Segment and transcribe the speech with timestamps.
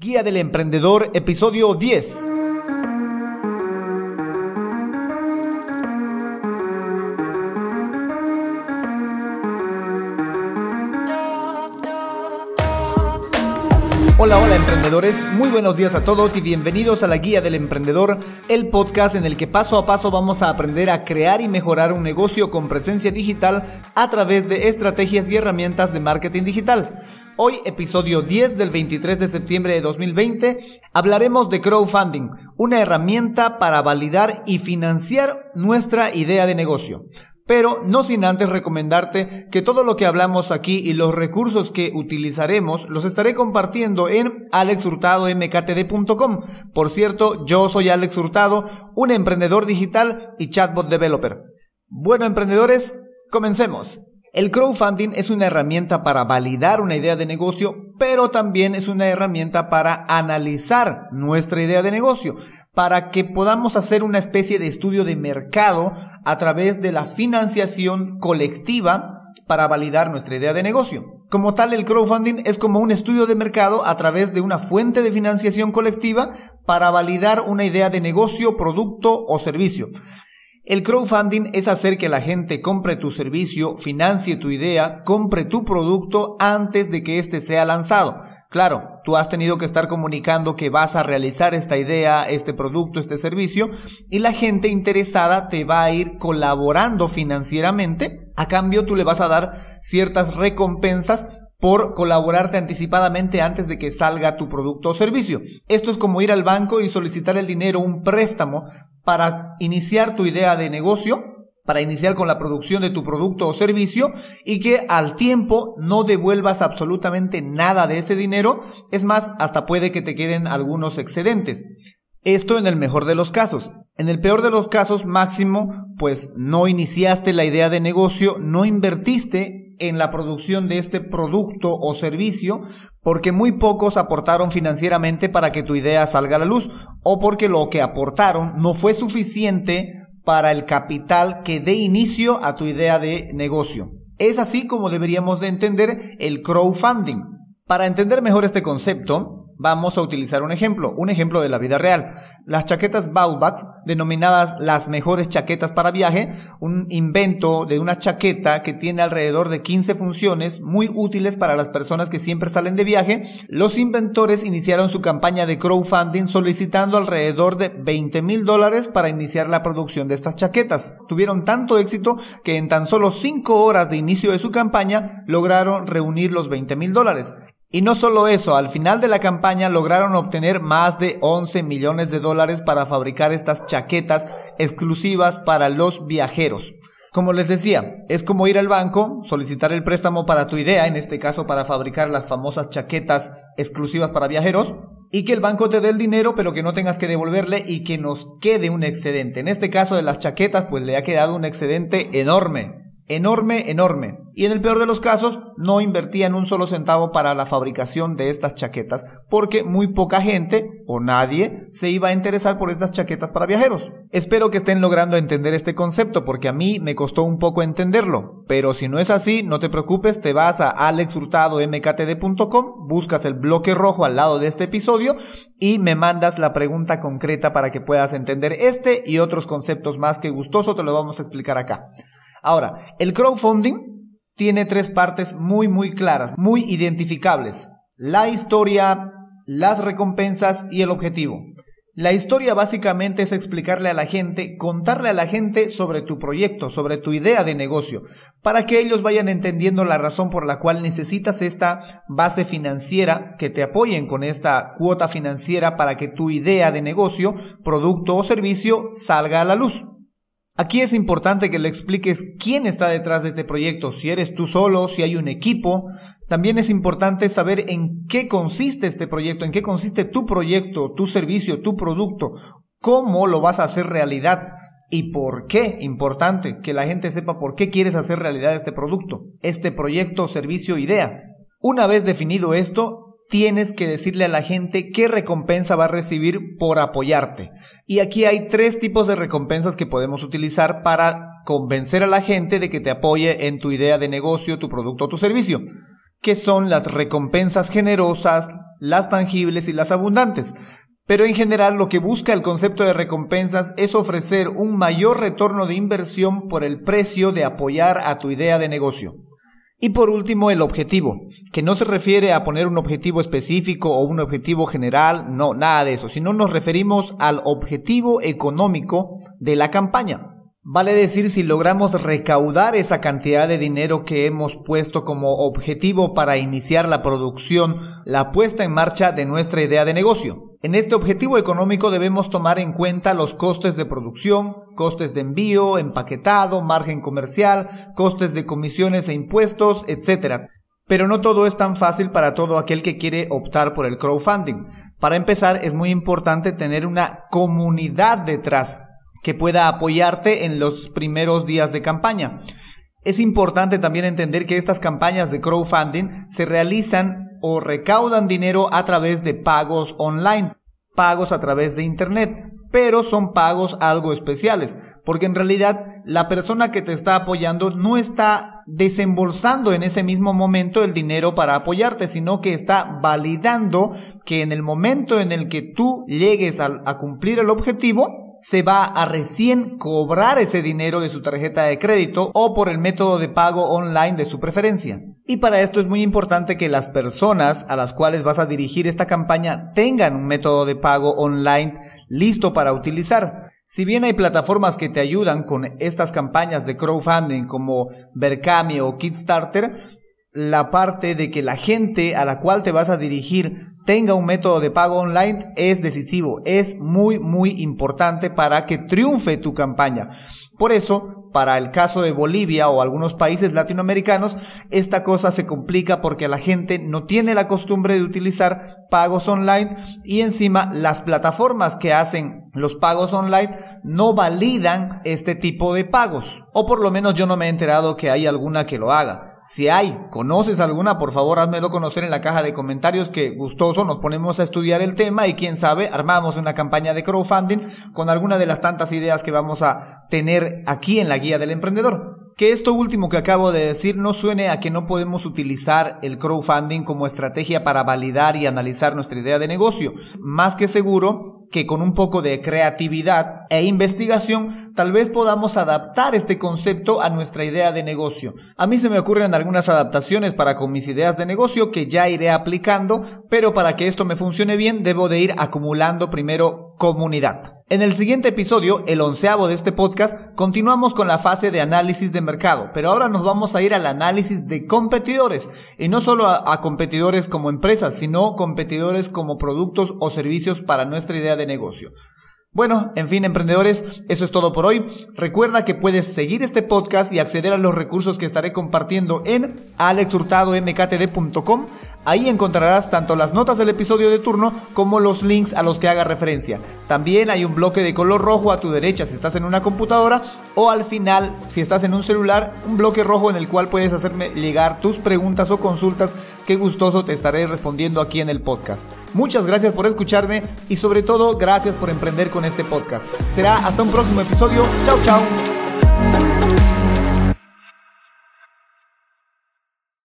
[0.00, 2.28] Guía del Emprendedor, episodio 10.
[14.20, 18.18] Hola, hola emprendedores, muy buenos días a todos y bienvenidos a la Guía del Emprendedor,
[18.48, 21.92] el podcast en el que paso a paso vamos a aprender a crear y mejorar
[21.92, 23.64] un negocio con presencia digital
[23.96, 26.92] a través de estrategias y herramientas de marketing digital.
[27.40, 33.80] Hoy, episodio 10 del 23 de septiembre de 2020, hablaremos de crowdfunding, una herramienta para
[33.80, 37.04] validar y financiar nuestra idea de negocio.
[37.46, 41.92] Pero no sin antes recomendarte que todo lo que hablamos aquí y los recursos que
[41.94, 46.40] utilizaremos los estaré compartiendo en alexhurtadomktd.com.
[46.74, 48.64] Por cierto, yo soy Alex Hurtado,
[48.96, 51.44] un emprendedor digital y chatbot developer.
[51.86, 53.00] Bueno, emprendedores,
[53.30, 54.00] comencemos.
[54.34, 59.06] El crowdfunding es una herramienta para validar una idea de negocio, pero también es una
[59.06, 62.36] herramienta para analizar nuestra idea de negocio,
[62.74, 65.94] para que podamos hacer una especie de estudio de mercado
[66.24, 71.24] a través de la financiación colectiva para validar nuestra idea de negocio.
[71.30, 75.02] Como tal, el crowdfunding es como un estudio de mercado a través de una fuente
[75.02, 76.30] de financiación colectiva
[76.66, 79.88] para validar una idea de negocio, producto o servicio.
[80.68, 85.64] El crowdfunding es hacer que la gente compre tu servicio, financie tu idea, compre tu
[85.64, 88.18] producto antes de que éste sea lanzado.
[88.50, 93.00] Claro, tú has tenido que estar comunicando que vas a realizar esta idea, este producto,
[93.00, 93.70] este servicio,
[94.10, 98.30] y la gente interesada te va a ir colaborando financieramente.
[98.36, 101.28] A cambio, tú le vas a dar ciertas recompensas
[101.60, 105.40] por colaborarte anticipadamente antes de que salga tu producto o servicio.
[105.66, 108.66] Esto es como ir al banco y solicitar el dinero, un préstamo,
[109.08, 113.54] para iniciar tu idea de negocio, para iniciar con la producción de tu producto o
[113.54, 114.12] servicio
[114.44, 118.60] y que al tiempo no devuelvas absolutamente nada de ese dinero,
[118.92, 121.64] es más, hasta puede que te queden algunos excedentes.
[122.20, 123.72] Esto en el mejor de los casos.
[123.96, 128.66] En el peor de los casos, máximo, pues no iniciaste la idea de negocio, no
[128.66, 132.62] invertiste en la producción de este producto o servicio
[133.02, 136.68] porque muy pocos aportaron financieramente para que tu idea salga a la luz
[137.02, 142.56] o porque lo que aportaron no fue suficiente para el capital que dé inicio a
[142.56, 143.92] tu idea de negocio.
[144.18, 147.22] Es así como deberíamos de entender el crowdfunding.
[147.66, 151.78] Para entender mejor este concepto, vamos a utilizar un ejemplo, un ejemplo de la vida
[151.78, 152.10] real.
[152.46, 156.30] Las chaquetas Baubach, denominadas las mejores chaquetas para viaje,
[156.60, 161.68] un invento de una chaqueta que tiene alrededor de 15 funciones muy útiles para las
[161.68, 163.24] personas que siempre salen de viaje.
[163.48, 169.48] Los inventores iniciaron su campaña de crowdfunding solicitando alrededor de 20 mil dólares para iniciar
[169.48, 170.94] la producción de estas chaquetas.
[171.08, 175.86] Tuvieron tanto éxito que en tan solo 5 horas de inicio de su campaña lograron
[175.86, 177.34] reunir los 20 mil dólares.
[177.70, 182.10] Y no solo eso, al final de la campaña lograron obtener más de 11 millones
[182.10, 184.26] de dólares para fabricar estas chaquetas
[184.58, 186.72] exclusivas para los viajeros.
[187.12, 190.96] Como les decía, es como ir al banco, solicitar el préstamo para tu idea, en
[190.96, 194.74] este caso para fabricar las famosas chaquetas exclusivas para viajeros,
[195.12, 197.84] y que el banco te dé el dinero, pero que no tengas que devolverle y
[197.84, 199.40] que nos quede un excedente.
[199.40, 204.18] En este caso de las chaquetas, pues le ha quedado un excedente enorme enorme, enorme.
[204.38, 208.14] Y en el peor de los casos, no invertían un solo centavo para la fabricación
[208.14, 212.92] de estas chaquetas, porque muy poca gente o nadie se iba a interesar por estas
[212.92, 213.90] chaquetas para viajeros.
[214.12, 218.44] Espero que estén logrando entender este concepto, porque a mí me costó un poco entenderlo.
[218.46, 223.74] Pero si no es así, no te preocupes, te vas a alexhurtadomktd.com, buscas el bloque
[223.74, 225.16] rojo al lado de este episodio
[225.58, 230.20] y me mandas la pregunta concreta para que puedas entender este y otros conceptos más
[230.20, 231.90] que gustoso te lo vamos a explicar acá.
[232.40, 233.87] Ahora, el crowdfunding
[234.38, 237.68] tiene tres partes muy, muy claras, muy identificables.
[237.96, 239.12] La historia,
[239.46, 241.40] las recompensas y el objetivo.
[241.94, 246.70] La historia básicamente es explicarle a la gente, contarle a la gente sobre tu proyecto,
[246.70, 248.04] sobre tu idea de negocio,
[248.40, 253.50] para que ellos vayan entendiendo la razón por la cual necesitas esta base financiera, que
[253.50, 258.92] te apoyen con esta cuota financiera para que tu idea de negocio, producto o servicio
[258.94, 259.82] salga a la luz.
[260.60, 264.48] Aquí es importante que le expliques quién está detrás de este proyecto, si eres tú
[264.48, 265.84] solo, si hay un equipo.
[266.26, 271.06] También es importante saber en qué consiste este proyecto, en qué consiste tu proyecto, tu
[271.06, 272.32] servicio, tu producto,
[272.80, 274.48] cómo lo vas a hacer realidad
[274.90, 275.78] y por qué.
[275.80, 280.76] Importante que la gente sepa por qué quieres hacer realidad este producto, este proyecto, servicio,
[280.76, 281.22] idea.
[281.60, 286.56] Una vez definido esto, tienes que decirle a la gente qué recompensa va a recibir
[286.58, 287.50] por apoyarte.
[287.86, 292.58] Y aquí hay tres tipos de recompensas que podemos utilizar para convencer a la gente
[292.58, 295.60] de que te apoye en tu idea de negocio, tu producto o tu servicio.
[296.20, 298.48] que son las recompensas generosas,
[298.80, 300.52] las tangibles y las abundantes.
[301.06, 305.66] Pero en general lo que busca el concepto de recompensas es ofrecer un mayor retorno
[305.66, 309.27] de inversión por el precio de apoyar a tu idea de negocio.
[309.80, 314.02] Y por último, el objetivo, que no se refiere a poner un objetivo específico o
[314.02, 319.70] un objetivo general, no, nada de eso, sino nos referimos al objetivo económico de la
[319.70, 320.27] campaña.
[320.70, 326.36] Vale decir si logramos recaudar esa cantidad de dinero que hemos puesto como objetivo para
[326.36, 330.58] iniciar la producción, la puesta en marcha de nuestra idea de negocio.
[330.60, 335.78] En este objetivo económico debemos tomar en cuenta los costes de producción, costes de envío,
[335.78, 340.50] empaquetado, margen comercial, costes de comisiones e impuestos, etc.
[340.86, 344.66] Pero no todo es tan fácil para todo aquel que quiere optar por el crowdfunding.
[345.00, 348.82] Para empezar, es muy importante tener una comunidad detrás
[349.22, 352.40] que pueda apoyarte en los primeros días de campaña.
[353.04, 358.84] Es importante también entender que estas campañas de crowdfunding se realizan o recaudan dinero a
[358.84, 360.54] través de pagos online,
[360.94, 366.70] pagos a través de Internet, pero son pagos algo especiales, porque en realidad la persona
[366.70, 372.08] que te está apoyando no está desembolsando en ese mismo momento el dinero para apoyarte,
[372.08, 373.92] sino que está validando
[374.24, 378.84] que en el momento en el que tú llegues a, cumplir el objetivo, se va
[378.84, 383.28] a recién cobrar ese dinero de su tarjeta de crédito o por el método de
[383.28, 385.02] pago online de su preferencia.
[385.26, 388.86] Y para esto es muy importante que las personas a las cuales vas a dirigir
[388.86, 393.50] esta campaña tengan un método de pago online listo para utilizar.
[393.66, 398.96] Si bien hay plataformas que te ayudan con estas campañas de crowdfunding como Berkami o
[398.96, 399.84] Kickstarter,
[400.32, 404.26] la parte de que la gente a la cual te vas a dirigir tenga un
[404.26, 410.10] método de pago online es decisivo, es muy, muy importante para que triunfe tu campaña.
[410.58, 414.36] Por eso, para el caso de Bolivia o algunos países latinoamericanos,
[414.70, 419.76] esta cosa se complica porque la gente no tiene la costumbre de utilizar pagos online
[420.04, 426.42] y encima las plataformas que hacen los pagos online no validan este tipo de pagos.
[426.52, 429.27] O por lo menos yo no me he enterado que hay alguna que lo haga.
[429.50, 433.82] Si hay, conoces alguna, por favor házmelo conocer en la caja de comentarios que gustoso
[433.82, 437.60] nos ponemos a estudiar el tema y quién sabe, armamos una campaña de crowdfunding
[437.94, 441.50] con alguna de las tantas ideas que vamos a tener aquí en la guía del
[441.50, 442.34] emprendedor.
[442.36, 446.18] Que esto último que acabo de decir no suene a que no podemos utilizar el
[446.18, 449.94] crowdfunding como estrategia para validar y analizar nuestra idea de negocio.
[450.20, 456.14] Más que seguro, que con un poco de creatividad e investigación tal vez podamos adaptar
[456.14, 458.34] este concepto a nuestra idea de negocio.
[458.56, 462.08] A mí se me ocurren algunas adaptaciones para con mis ideas de negocio que ya
[462.08, 467.57] iré aplicando, pero para que esto me funcione bien debo de ir acumulando primero comunidad.
[467.70, 472.12] En el siguiente episodio, el onceavo de este podcast, continuamos con la fase de análisis
[472.12, 476.28] de mercado, pero ahora nos vamos a ir al análisis de competidores, y no solo
[476.28, 481.90] a, competidores como empresas, sino competidores como productos o servicios para nuestra idea de negocio.
[482.52, 484.86] Bueno, en fin, emprendedores, eso es todo por hoy.
[485.14, 489.56] Recuerda que puedes seguir este podcast y acceder a los recursos que estaré compartiendo en
[489.76, 491.66] alexhurtadomktd.com.
[492.08, 495.90] Ahí encontrarás tanto las notas del episodio de turno como los links a los que
[495.90, 496.58] haga referencia.
[496.86, 500.22] También hay un bloque de color rojo a tu derecha si estás en una computadora
[500.54, 503.92] o al final, si estás en un celular, un bloque rojo en el cual puedes
[503.92, 506.14] hacerme llegar tus preguntas o consultas
[506.46, 508.88] que gustoso te estaré respondiendo aquí en el podcast.
[509.12, 513.08] Muchas gracias por escucharme y sobre todo gracias por emprender con este podcast.
[513.34, 514.64] Será hasta un próximo episodio.
[514.86, 515.57] Chao, chao.